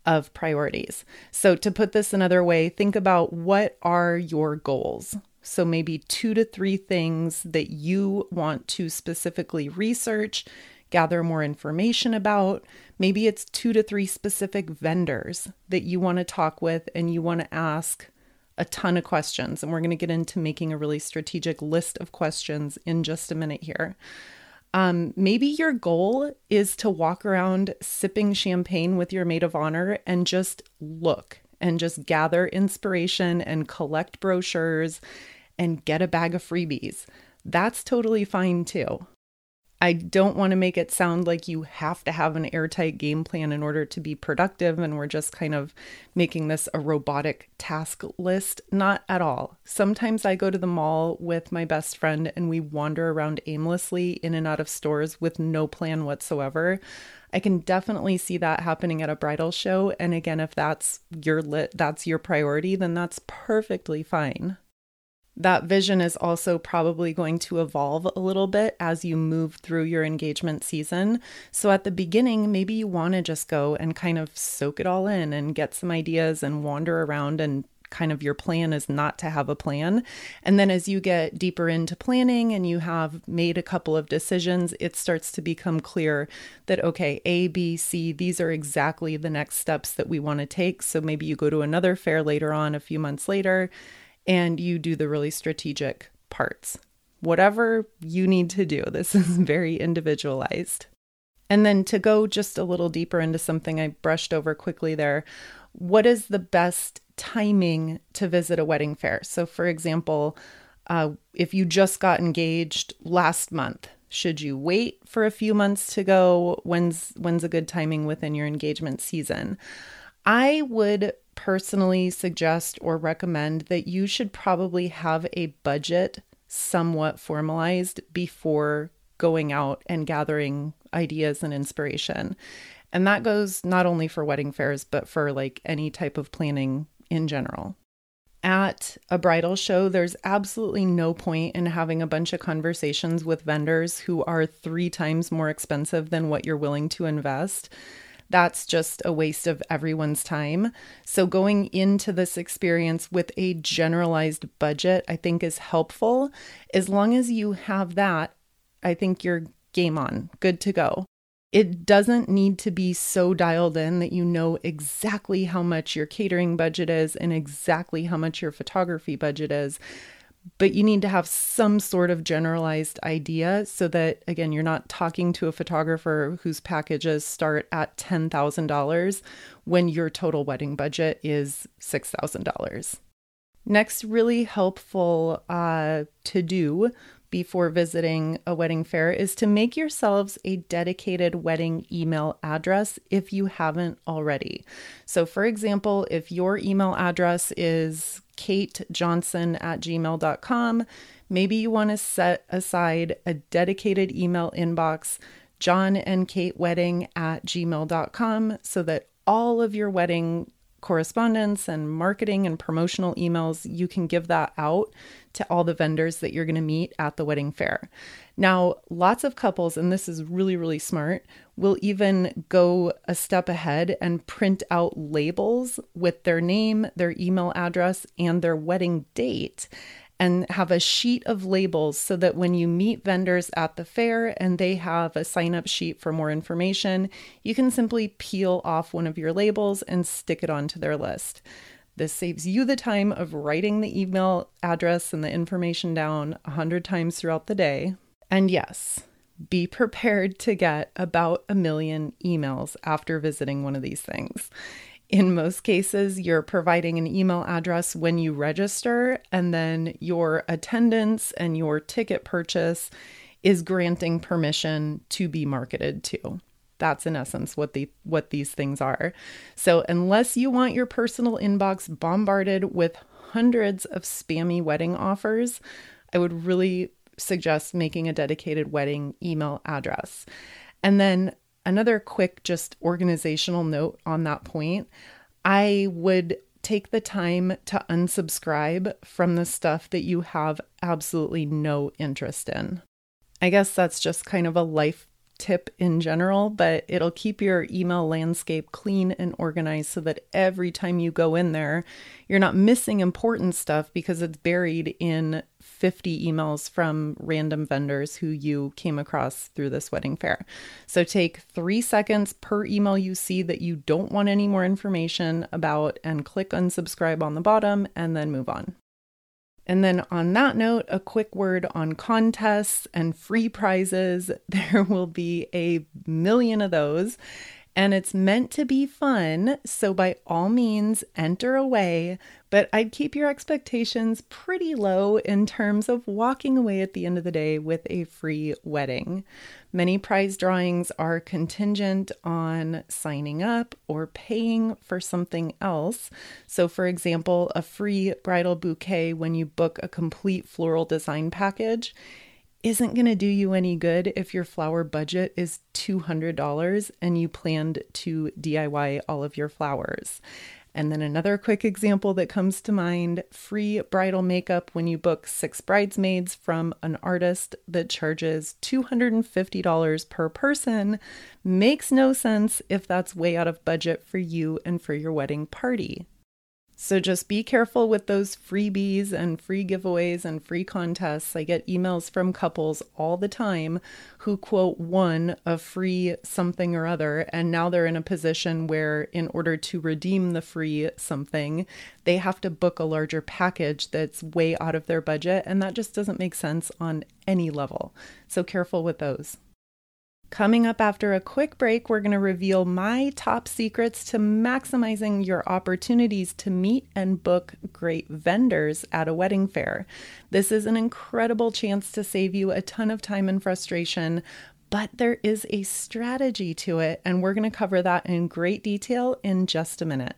of 0.05 0.33
priorities. 0.33 1.05
So, 1.31 1.55
to 1.55 1.71
put 1.71 1.91
this 1.91 2.11
another 2.11 2.43
way, 2.43 2.69
think 2.69 2.95
about 2.95 3.31
what 3.31 3.77
are 3.81 4.17
your 4.17 4.57
goals? 4.57 5.15
So, 5.41 5.65
maybe 5.65 5.99
two 5.99 6.33
to 6.35 6.45
three 6.45 6.77
things 6.77 7.43
that 7.43 7.71
you 7.71 8.27
want 8.31 8.67
to 8.69 8.89
specifically 8.89 9.69
research, 9.69 10.45
gather 10.91 11.23
more 11.23 11.43
information 11.43 12.13
about. 12.13 12.63
Maybe 12.99 13.25
it's 13.25 13.45
two 13.45 13.73
to 13.73 13.81
three 13.81 14.05
specific 14.05 14.69
vendors 14.69 15.47
that 15.69 15.83
you 15.83 15.99
want 15.99 16.19
to 16.19 16.23
talk 16.23 16.61
with 16.61 16.87
and 16.93 17.11
you 17.11 17.21
want 17.21 17.41
to 17.41 17.53
ask 17.53 18.07
a 18.57 18.65
ton 18.65 18.97
of 18.97 19.03
questions. 19.03 19.63
And 19.63 19.71
we're 19.71 19.79
going 19.79 19.89
to 19.89 19.95
get 19.95 20.11
into 20.11 20.37
making 20.37 20.71
a 20.71 20.77
really 20.77 20.99
strategic 20.99 21.61
list 21.61 21.97
of 21.97 22.11
questions 22.11 22.77
in 22.85 23.03
just 23.03 23.31
a 23.31 23.35
minute 23.35 23.63
here. 23.63 23.95
Um, 24.73 25.13
maybe 25.17 25.47
your 25.47 25.73
goal 25.73 26.33
is 26.49 26.75
to 26.77 26.89
walk 26.89 27.25
around 27.25 27.73
sipping 27.81 28.33
champagne 28.33 28.95
with 28.95 29.11
your 29.11 29.25
maid 29.25 29.43
of 29.43 29.55
honor 29.55 29.97
and 30.05 30.27
just 30.27 30.61
look 30.79 31.39
and 31.61 31.79
just 31.79 32.05
gather 32.05 32.47
inspiration 32.47 33.41
and 33.41 33.67
collect 33.67 34.19
brochures 34.19 34.99
and 35.57 35.85
get 35.85 36.01
a 36.01 36.07
bag 36.07 36.35
of 36.35 36.43
freebies. 36.43 37.05
That's 37.45 37.83
totally 37.83 38.25
fine 38.25 38.65
too. 38.65 39.05
I 39.83 39.93
don't 39.93 40.37
want 40.37 40.51
to 40.51 40.57
make 40.57 40.77
it 40.77 40.91
sound 40.91 41.25
like 41.25 41.47
you 41.47 41.63
have 41.63 42.03
to 42.03 42.11
have 42.11 42.35
an 42.35 42.53
airtight 42.53 42.99
game 42.99 43.23
plan 43.23 43.51
in 43.51 43.63
order 43.63 43.83
to 43.83 43.99
be 43.99 44.13
productive 44.13 44.77
and 44.77 44.95
we're 44.95 45.07
just 45.07 45.31
kind 45.31 45.55
of 45.55 45.73
making 46.13 46.49
this 46.49 46.69
a 46.71 46.79
robotic 46.79 47.49
task 47.57 48.03
list. 48.19 48.61
Not 48.71 49.03
at 49.09 49.23
all. 49.23 49.57
Sometimes 49.65 50.23
I 50.23 50.35
go 50.35 50.51
to 50.51 50.57
the 50.59 50.67
mall 50.67 51.17
with 51.19 51.51
my 51.51 51.65
best 51.65 51.97
friend 51.97 52.31
and 52.35 52.47
we 52.47 52.59
wander 52.59 53.09
around 53.09 53.41
aimlessly 53.47 54.11
in 54.21 54.35
and 54.35 54.45
out 54.45 54.59
of 54.59 54.69
stores 54.69 55.19
with 55.19 55.39
no 55.39 55.65
plan 55.65 56.05
whatsoever. 56.05 56.79
I 57.33 57.39
can 57.39 57.59
definitely 57.59 58.17
see 58.17 58.37
that 58.37 58.61
happening 58.61 59.01
at 59.01 59.09
a 59.09 59.15
bridal 59.15 59.51
show 59.51 59.93
and 59.99 60.13
again 60.13 60.39
if 60.39 60.53
that's 60.53 60.99
your 61.23 61.41
lit 61.41 61.71
that's 61.75 62.05
your 62.05 62.19
priority 62.19 62.75
then 62.75 62.93
that's 62.93 63.19
perfectly 63.27 64.03
fine. 64.03 64.57
That 65.37 65.63
vision 65.63 66.01
is 66.01 66.17
also 66.17 66.57
probably 66.57 67.13
going 67.13 67.39
to 67.39 67.61
evolve 67.61 68.07
a 68.15 68.19
little 68.19 68.47
bit 68.47 68.75
as 68.79 69.05
you 69.05 69.15
move 69.15 69.55
through 69.55 69.83
your 69.83 70.03
engagement 70.03 70.63
season. 70.63 71.21
So, 71.51 71.71
at 71.71 71.85
the 71.85 71.91
beginning, 71.91 72.51
maybe 72.51 72.73
you 72.73 72.85
want 72.85 73.13
to 73.13 73.21
just 73.21 73.47
go 73.47 73.75
and 73.75 73.95
kind 73.95 74.19
of 74.19 74.37
soak 74.37 74.79
it 74.79 74.85
all 74.85 75.07
in 75.07 75.31
and 75.31 75.55
get 75.55 75.73
some 75.73 75.89
ideas 75.89 76.43
and 76.43 76.63
wander 76.63 77.01
around 77.01 77.39
and 77.39 77.63
kind 77.91 78.11
of 78.11 78.23
your 78.23 78.33
plan 78.33 78.73
is 78.73 78.89
not 78.89 79.19
to 79.19 79.29
have 79.29 79.49
a 79.49 79.55
plan. 79.55 80.03
And 80.41 80.59
then 80.59 80.71
as 80.71 80.87
you 80.87 80.99
get 80.99 81.37
deeper 81.37 81.69
into 81.69 81.95
planning 81.95 82.53
and 82.53 82.67
you 82.67 82.79
have 82.79 83.27
made 83.27 83.57
a 83.57 83.63
couple 83.63 83.95
of 83.95 84.09
decisions, 84.09 84.73
it 84.79 84.95
starts 84.95 85.31
to 85.33 85.41
become 85.41 85.79
clear 85.79 86.27
that, 86.65 86.83
okay, 86.83 87.21
A, 87.25 87.47
B, 87.49 87.77
C, 87.77 88.11
these 88.11 88.41
are 88.41 88.51
exactly 88.51 89.17
the 89.17 89.29
next 89.29 89.57
steps 89.57 89.93
that 89.93 90.09
we 90.09 90.19
want 90.19 90.39
to 90.39 90.45
take. 90.47 90.81
So 90.81 90.99
maybe 91.01 91.27
you 91.27 91.35
go 91.35 91.51
to 91.51 91.61
another 91.61 91.95
fair 91.95 92.23
later 92.23 92.51
on, 92.51 92.73
a 92.73 92.79
few 92.79 92.97
months 92.97 93.27
later, 93.27 93.69
and 94.25 94.59
you 94.59 94.79
do 94.79 94.95
the 94.95 95.09
really 95.09 95.31
strategic 95.31 96.09
parts. 96.29 96.79
Whatever 97.19 97.87
you 97.99 98.25
need 98.25 98.49
to 98.51 98.65
do, 98.65 98.83
this 98.87 99.13
is 99.13 99.37
very 99.37 99.75
individualized. 99.75 100.87
And 101.49 101.65
then 101.65 101.83
to 101.83 101.99
go 101.99 102.27
just 102.27 102.57
a 102.57 102.63
little 102.63 102.87
deeper 102.87 103.19
into 103.19 103.37
something 103.37 103.79
I 103.79 103.89
brushed 103.89 104.33
over 104.33 104.55
quickly 104.55 104.95
there, 104.95 105.25
what 105.73 106.05
is 106.05 106.27
the 106.27 106.39
best 106.39 107.01
timing 107.21 107.99
to 108.13 108.27
visit 108.27 108.57
a 108.57 108.65
wedding 108.65 108.95
fair? 108.95 109.19
So, 109.21 109.45
for 109.45 109.67
example, 109.67 110.35
uh, 110.87 111.11
if 111.35 111.53
you 111.53 111.65
just 111.65 111.99
got 111.99 112.19
engaged 112.19 112.95
last 113.03 113.51
month, 113.51 113.87
should 114.09 114.41
you 114.41 114.57
wait 114.57 114.97
for 115.05 115.23
a 115.23 115.29
few 115.29 115.53
months 115.53 115.93
to 115.93 116.03
go? 116.03 116.59
When's 116.63 117.13
when's 117.15 117.43
a 117.43 117.49
good 117.49 117.67
timing 117.67 118.07
within 118.07 118.33
your 118.33 118.47
engagement 118.47 119.01
season? 119.01 119.59
I 120.25 120.63
would 120.63 121.13
personally 121.35 122.09
suggest 122.09 122.79
or 122.81 122.97
recommend 122.97 123.61
that 123.69 123.87
you 123.87 124.07
should 124.07 124.33
probably 124.33 124.87
have 124.87 125.27
a 125.33 125.53
budget 125.63 126.23
somewhat 126.47 127.19
formalized 127.19 128.01
before 128.11 128.89
going 129.19 129.53
out 129.53 129.83
and 129.85 130.07
gathering 130.07 130.73
ideas 130.91 131.43
and 131.43 131.53
inspiration. 131.53 132.35
And 132.91 133.05
that 133.07 133.23
goes 133.23 133.63
not 133.63 133.85
only 133.85 134.07
for 134.07 134.25
wedding 134.25 134.51
fairs, 134.51 134.83
but 134.83 135.07
for 135.07 135.31
like 135.31 135.61
any 135.63 135.89
type 135.89 136.17
of 136.17 136.31
planning 136.31 136.87
in 137.11 137.27
general. 137.27 137.75
At 138.43 138.97
a 139.09 139.19
bridal 139.19 139.55
show, 139.55 139.87
there's 139.87 140.15
absolutely 140.23 140.85
no 140.85 141.13
point 141.13 141.55
in 141.55 141.67
having 141.67 142.01
a 142.01 142.07
bunch 142.07 142.33
of 142.33 142.39
conversations 142.39 143.23
with 143.23 143.43
vendors 143.43 143.99
who 143.99 144.23
are 144.23 144.47
three 144.47 144.89
times 144.89 145.31
more 145.31 145.49
expensive 145.49 146.09
than 146.09 146.29
what 146.29 146.45
you're 146.45 146.57
willing 146.57 146.89
to 146.89 147.05
invest 147.05 147.69
that's 148.31 148.65
just 148.65 149.01
a 149.05 149.11
waste 149.11 149.45
of 149.45 149.61
everyone's 149.69 150.23
time. 150.23 150.71
So, 151.05 151.27
going 151.27 151.67
into 151.67 152.11
this 152.11 152.37
experience 152.37 153.11
with 153.11 153.31
a 153.37 153.55
generalized 153.55 154.45
budget, 154.57 155.05
I 155.07 155.17
think 155.17 155.43
is 155.43 155.57
helpful. 155.59 156.31
As 156.73 156.89
long 156.89 157.13
as 157.13 157.29
you 157.29 157.51
have 157.51 157.95
that, 157.95 158.33
I 158.81 158.93
think 158.93 159.23
you're 159.23 159.43
game 159.73 159.97
on, 159.97 160.29
good 160.39 160.59
to 160.61 160.73
go. 160.73 161.05
It 161.51 161.85
doesn't 161.85 162.29
need 162.29 162.57
to 162.59 162.71
be 162.71 162.93
so 162.93 163.33
dialed 163.33 163.75
in 163.75 163.99
that 163.99 164.13
you 164.13 164.23
know 164.23 164.57
exactly 164.63 165.45
how 165.45 165.61
much 165.61 165.95
your 165.95 166.05
catering 166.05 166.55
budget 166.55 166.89
is 166.89 167.15
and 167.15 167.33
exactly 167.33 168.05
how 168.05 168.17
much 168.17 168.41
your 168.41 168.51
photography 168.51 169.15
budget 169.15 169.51
is 169.51 169.79
but 170.57 170.73
you 170.73 170.83
need 170.83 171.01
to 171.01 171.07
have 171.07 171.27
some 171.27 171.79
sort 171.79 172.09
of 172.09 172.23
generalized 172.23 172.99
idea 173.03 173.65
so 173.65 173.87
that 173.87 174.23
again 174.27 174.51
you're 174.51 174.63
not 174.63 174.89
talking 174.89 175.33
to 175.33 175.47
a 175.47 175.51
photographer 175.51 176.39
whose 176.41 176.59
packages 176.59 177.23
start 177.23 177.67
at 177.71 177.95
$10,000 177.97 179.21
when 179.65 179.87
your 179.87 180.09
total 180.09 180.43
wedding 180.43 180.75
budget 180.75 181.19
is 181.23 181.67
$6,000. 181.79 182.99
Next 183.65 184.03
really 184.03 184.43
helpful 184.45 185.43
uh, 185.47 186.05
to 186.23 186.41
do 186.41 186.91
before 187.31 187.69
visiting 187.69 188.37
a 188.45 188.53
wedding 188.53 188.83
fair 188.83 189.11
is 189.11 189.33
to 189.35 189.47
make 189.47 189.75
yourselves 189.75 190.37
a 190.45 190.57
dedicated 190.57 191.35
wedding 191.35 191.85
email 191.91 192.37
address 192.43 192.99
if 193.09 193.33
you 193.33 193.47
haven't 193.47 193.97
already. 194.07 194.63
So, 195.05 195.25
for 195.25 195.45
example, 195.45 196.05
if 196.11 196.31
your 196.31 196.57
email 196.59 196.93
address 196.95 197.51
is 197.57 198.21
katejohnson 198.37 199.57
at 199.63 199.79
gmail.com, 199.79 200.85
maybe 201.29 201.55
you 201.55 201.71
want 201.71 201.89
to 201.89 201.97
set 201.97 202.45
aside 202.49 203.15
a 203.25 203.35
dedicated 203.35 204.11
email 204.11 204.51
inbox, 204.55 205.17
John 205.59 205.95
and 205.95 206.27
Kate 206.27 206.59
Wedding 206.59 207.07
at 207.15 207.45
gmail.com, 207.45 208.57
so 208.61 208.83
that 208.83 209.07
all 209.25 209.61
of 209.61 209.73
your 209.73 209.89
wedding 209.89 210.51
correspondence 210.81 211.69
and 211.69 211.91
marketing 211.91 212.45
and 212.45 212.59
promotional 212.59 213.15
emails, 213.15 213.65
you 213.69 213.87
can 213.87 214.07
give 214.07 214.27
that 214.27 214.51
out 214.57 214.93
to 215.33 215.45
all 215.49 215.63
the 215.63 215.73
vendors 215.73 216.17
that 216.17 216.33
you're 216.33 216.45
going 216.45 216.55
to 216.55 216.61
meet 216.61 216.93
at 216.99 217.15
the 217.15 217.23
wedding 217.23 217.51
fair. 217.51 217.89
Now, 218.35 218.75
lots 218.89 219.23
of 219.23 219.35
couples, 219.35 219.77
and 219.77 219.91
this 219.91 220.09
is 220.09 220.23
really, 220.23 220.57
really 220.57 220.79
smart, 220.79 221.25
will 221.55 221.77
even 221.81 222.45
go 222.49 222.93
a 223.05 223.15
step 223.15 223.47
ahead 223.47 223.95
and 224.01 224.25
print 224.25 224.63
out 224.71 224.97
labels 224.97 225.79
with 225.93 226.23
their 226.23 226.41
name, 226.41 226.87
their 226.95 227.13
email 227.17 227.53
address, 227.55 228.05
and 228.17 228.41
their 228.41 228.55
wedding 228.55 229.05
date 229.13 229.69
and 230.21 230.47
have 230.51 230.69
a 230.69 230.79
sheet 230.79 231.23
of 231.25 231.45
labels 231.45 231.97
so 231.97 232.15
that 232.15 232.35
when 232.35 232.53
you 232.53 232.67
meet 232.67 233.03
vendors 233.03 233.49
at 233.57 233.75
the 233.75 233.83
fair 233.83 234.35
and 234.39 234.59
they 234.59 234.75
have 234.75 235.15
a 235.15 235.25
sign 235.25 235.55
up 235.55 235.67
sheet 235.67 235.99
for 235.99 236.13
more 236.13 236.29
information, 236.29 237.09
you 237.41 237.55
can 237.55 237.71
simply 237.71 238.09
peel 238.19 238.61
off 238.63 238.93
one 238.93 239.07
of 239.07 239.17
your 239.17 239.33
labels 239.33 239.81
and 239.81 240.05
stick 240.05 240.43
it 240.43 240.49
onto 240.51 240.79
their 240.79 240.95
list. 240.95 241.41
This 241.95 242.13
saves 242.13 242.45
you 242.45 242.65
the 242.65 242.75
time 242.75 243.11
of 243.11 243.33
writing 243.33 243.81
the 243.81 243.99
email 243.99 244.47
address 244.61 245.11
and 245.11 245.23
the 245.23 245.31
information 245.31 245.95
down 245.95 246.37
a 246.45 246.51
hundred 246.51 246.85
times 246.85 247.17
throughout 247.17 247.47
the 247.47 247.55
day. 247.55 247.95
And 248.29 248.51
yes, 248.51 248.99
be 249.49 249.65
prepared 249.81 250.37
to 250.39 250.53
get 250.53 250.91
about 250.95 251.43
a 251.49 251.55
million 251.55 252.13
emails 252.23 252.75
after 252.83 253.17
visiting 253.17 253.63
one 253.63 253.75
of 253.75 253.81
these 253.81 254.01
things. 254.01 254.51
In 255.11 255.35
most 255.35 255.63
cases, 255.63 256.21
you're 256.21 256.41
providing 256.41 256.97
an 256.97 257.05
email 257.05 257.43
address 257.45 257.97
when 257.97 258.17
you 258.17 258.31
register, 258.31 259.21
and 259.29 259.53
then 259.53 259.97
your 259.99 260.45
attendance 260.47 261.33
and 261.33 261.57
your 261.57 261.81
ticket 261.81 262.23
purchase 262.23 262.89
is 263.43 263.61
granting 263.61 264.21
permission 264.21 265.01
to 265.09 265.27
be 265.27 265.45
marketed 265.45 266.05
to. 266.05 266.39
That's 266.77 267.05
in 267.05 267.17
essence 267.17 267.57
what 267.57 267.73
the 267.73 267.91
what 268.03 268.29
these 268.29 268.53
things 268.53 268.79
are. 268.79 269.11
So 269.55 269.83
unless 269.89 270.37
you 270.37 270.49
want 270.49 270.73
your 270.73 270.85
personal 270.85 271.37
inbox 271.37 271.99
bombarded 271.99 272.73
with 272.73 272.95
hundreds 273.31 273.83
of 273.85 274.03
spammy 274.03 274.63
wedding 274.63 274.95
offers, 274.95 275.59
I 276.13 276.19
would 276.19 276.45
really 276.45 276.91
suggest 277.17 277.73
making 277.73 278.07
a 278.07 278.13
dedicated 278.13 278.71
wedding 278.71 279.15
email 279.21 279.61
address. 279.65 280.25
And 280.81 280.99
then 280.99 281.35
another 281.65 281.99
quick, 281.99 282.43
just 282.43 282.75
organizational 282.81 283.63
note 283.63 283.99
on 284.05 284.23
that 284.23 284.43
point 284.43 284.87
I 285.43 285.87
would 285.91 286.37
take 286.61 286.91
the 286.91 287.01
time 287.01 287.57
to 287.65 287.83
unsubscribe 287.89 288.93
from 289.03 289.35
the 289.35 289.45
stuff 289.45 289.89
that 289.89 290.03
you 290.03 290.21
have 290.21 290.61
absolutely 290.81 291.45
no 291.45 291.91
interest 291.97 292.49
in. 292.49 292.81
I 293.41 293.49
guess 293.49 293.73
that's 293.73 293.99
just 293.99 294.25
kind 294.25 294.45
of 294.45 294.55
a 294.55 294.61
life 294.61 295.07
tip 295.41 295.71
in 295.79 295.99
general, 295.99 296.51
but 296.51 296.85
it'll 296.87 297.09
keep 297.09 297.41
your 297.41 297.65
email 297.71 298.07
landscape 298.07 298.71
clean 298.71 299.11
and 299.13 299.33
organized 299.39 299.89
so 299.89 299.99
that 300.01 300.23
every 300.33 300.71
time 300.71 300.99
you 300.99 301.11
go 301.11 301.33
in 301.33 301.51
there, 301.51 301.83
you're 302.27 302.37
not 302.37 302.55
missing 302.55 302.99
important 302.99 303.55
stuff 303.55 303.91
because 303.91 304.21
it's 304.21 304.37
buried 304.37 304.95
in 304.99 305.41
50 305.59 306.31
emails 306.31 306.69
from 306.69 307.17
random 307.19 307.65
vendors 307.65 308.17
who 308.17 308.27
you 308.27 308.71
came 308.75 308.99
across 308.99 309.47
through 309.47 309.71
this 309.71 309.91
wedding 309.91 310.15
fair. 310.15 310.45
So 310.85 311.03
take 311.03 311.37
three 311.39 311.81
seconds 311.81 312.33
per 312.33 312.65
email 312.65 312.97
you 312.97 313.15
see 313.15 313.41
that 313.41 313.61
you 313.61 313.77
don't 313.77 314.11
want 314.11 314.29
any 314.29 314.47
more 314.47 314.63
information 314.63 315.47
about 315.51 315.97
and 316.03 316.23
click 316.23 316.51
unsubscribe 316.51 317.23
on 317.23 317.33
the 317.33 317.41
bottom 317.41 317.87
and 317.95 318.15
then 318.15 318.31
move 318.31 318.47
on. 318.47 318.75
And 319.67 319.83
then, 319.83 320.05
on 320.11 320.33
that 320.33 320.57
note, 320.57 320.85
a 320.87 320.99
quick 320.99 321.35
word 321.35 321.65
on 321.75 321.93
contests 321.93 322.87
and 322.93 323.15
free 323.15 323.47
prizes. 323.49 324.31
There 324.49 324.83
will 324.83 325.07
be 325.07 325.47
a 325.53 325.85
million 326.05 326.61
of 326.61 326.71
those 326.71 327.17
and 327.75 327.93
it's 327.93 328.13
meant 328.13 328.51
to 328.51 328.65
be 328.65 328.85
fun. 328.85 329.57
So, 329.65 329.93
by 329.93 330.15
all 330.27 330.49
means, 330.49 331.03
enter 331.15 331.55
away, 331.55 332.19
but 332.51 332.69
I'd 332.71 332.91
keep 332.91 333.15
your 333.15 333.29
expectations 333.29 334.21
pretty 334.29 334.75
low 334.75 335.17
in 335.17 335.47
terms 335.47 335.89
of 335.89 336.05
walking 336.05 336.57
away 336.57 336.81
at 336.81 336.93
the 336.93 337.07
end 337.07 337.17
of 337.17 337.23
the 337.23 337.31
day 337.31 337.57
with 337.57 337.87
a 337.89 338.03
free 338.03 338.53
wedding. 338.63 339.23
Many 339.73 339.97
prize 339.97 340.35
drawings 340.35 340.91
are 340.99 341.21
contingent 341.21 342.11
on 342.25 342.83
signing 342.89 343.41
up 343.41 343.73
or 343.87 344.05
paying 344.05 344.75
for 344.75 344.99
something 344.99 345.53
else. 345.61 346.11
So, 346.45 346.67
for 346.67 346.87
example, 346.87 347.51
a 347.55 347.61
free 347.61 348.13
bridal 348.21 348.57
bouquet 348.57 349.13
when 349.13 349.33
you 349.33 349.45
book 349.45 349.79
a 349.81 349.87
complete 349.87 350.47
floral 350.47 350.83
design 350.85 351.31
package 351.31 351.95
isn't 352.63 352.93
going 352.93 353.05
to 353.05 353.15
do 353.15 353.27
you 353.27 353.53
any 353.53 353.75
good 353.75 354.13
if 354.15 354.33
your 354.33 354.43
flower 354.43 354.83
budget 354.83 355.33
is 355.35 355.59
$200 355.73 356.91
and 357.01 357.19
you 357.19 357.27
planned 357.27 357.81
to 357.93 358.31
DIY 358.39 359.01
all 359.09 359.23
of 359.23 359.35
your 359.35 359.49
flowers. 359.49 360.21
And 360.73 360.91
then 360.91 361.01
another 361.01 361.37
quick 361.37 361.65
example 361.65 362.13
that 362.13 362.29
comes 362.29 362.61
to 362.61 362.71
mind 362.71 363.23
free 363.31 363.81
bridal 363.81 364.21
makeup 364.21 364.71
when 364.73 364.87
you 364.87 364.97
book 364.97 365.27
six 365.27 365.59
bridesmaids 365.59 366.33
from 366.33 366.73
an 366.81 366.97
artist 367.03 367.55
that 367.67 367.89
charges 367.89 368.55
$250 368.61 370.09
per 370.09 370.29
person 370.29 370.99
makes 371.43 371.91
no 371.91 372.13
sense 372.13 372.61
if 372.69 372.87
that's 372.87 373.15
way 373.15 373.35
out 373.35 373.47
of 373.47 373.63
budget 373.65 374.05
for 374.05 374.17
you 374.17 374.59
and 374.65 374.81
for 374.81 374.93
your 374.93 375.11
wedding 375.11 375.45
party. 375.45 376.05
So 376.83 376.99
just 376.99 377.27
be 377.27 377.43
careful 377.43 377.87
with 377.87 378.07
those 378.07 378.35
freebies 378.35 379.13
and 379.13 379.39
free 379.39 379.63
giveaways 379.63 380.25
and 380.25 380.43
free 380.43 380.63
contests. 380.63 381.35
I 381.35 381.43
get 381.43 381.65
emails 381.67 382.09
from 382.09 382.33
couples 382.33 382.81
all 382.97 383.17
the 383.17 383.27
time 383.27 383.79
who 384.17 384.35
quote 384.35 384.79
won 384.79 385.35
a 385.45 385.59
free 385.59 386.15
something 386.23 386.75
or 386.75 386.87
other, 386.87 387.29
and 387.31 387.51
now 387.51 387.69
they're 387.69 387.85
in 387.85 387.95
a 387.95 388.01
position 388.01 388.65
where, 388.65 389.03
in 389.13 389.27
order 389.27 389.57
to 389.57 389.79
redeem 389.79 390.31
the 390.31 390.41
free 390.41 390.89
something, 390.97 391.67
they 392.03 392.17
have 392.17 392.41
to 392.41 392.49
book 392.49 392.79
a 392.79 392.83
larger 392.83 393.21
package 393.21 393.91
that's 393.91 394.23
way 394.23 394.57
out 394.57 394.73
of 394.73 394.87
their 394.87 395.01
budget, 395.01 395.43
and 395.45 395.61
that 395.61 395.75
just 395.75 395.93
doesn't 395.93 396.17
make 396.17 396.33
sense 396.33 396.71
on 396.79 397.03
any 397.27 397.51
level. 397.51 397.93
So 398.27 398.43
careful 398.43 398.83
with 398.83 398.97
those. 398.97 399.37
Coming 400.31 400.65
up 400.65 400.79
after 400.79 401.13
a 401.13 401.19
quick 401.19 401.57
break, 401.57 401.89
we're 401.89 401.99
going 401.99 402.13
to 402.13 402.19
reveal 402.19 402.63
my 402.63 403.11
top 403.17 403.49
secrets 403.49 404.05
to 404.05 404.17
maximizing 404.17 405.25
your 405.25 405.43
opportunities 405.45 406.31
to 406.35 406.49
meet 406.49 406.87
and 406.95 407.21
book 407.21 407.55
great 407.73 408.07
vendors 408.07 408.85
at 408.93 409.09
a 409.09 409.13
wedding 409.13 409.45
fair. 409.45 409.85
This 410.29 410.49
is 410.49 410.65
an 410.65 410.77
incredible 410.77 411.51
chance 411.51 411.91
to 411.91 412.03
save 412.05 412.33
you 412.33 412.49
a 412.49 412.61
ton 412.61 412.89
of 412.89 413.01
time 413.01 413.27
and 413.27 413.43
frustration, 413.43 414.23
but 414.69 414.89
there 414.93 415.19
is 415.21 415.45
a 415.49 415.63
strategy 415.63 416.53
to 416.53 416.79
it, 416.79 417.01
and 417.03 417.21
we're 417.21 417.33
going 417.33 417.51
to 417.51 417.55
cover 417.55 417.81
that 417.81 418.05
in 418.05 418.29
great 418.29 418.63
detail 418.63 419.19
in 419.23 419.47
just 419.47 419.81
a 419.81 419.85
minute. 419.85 420.15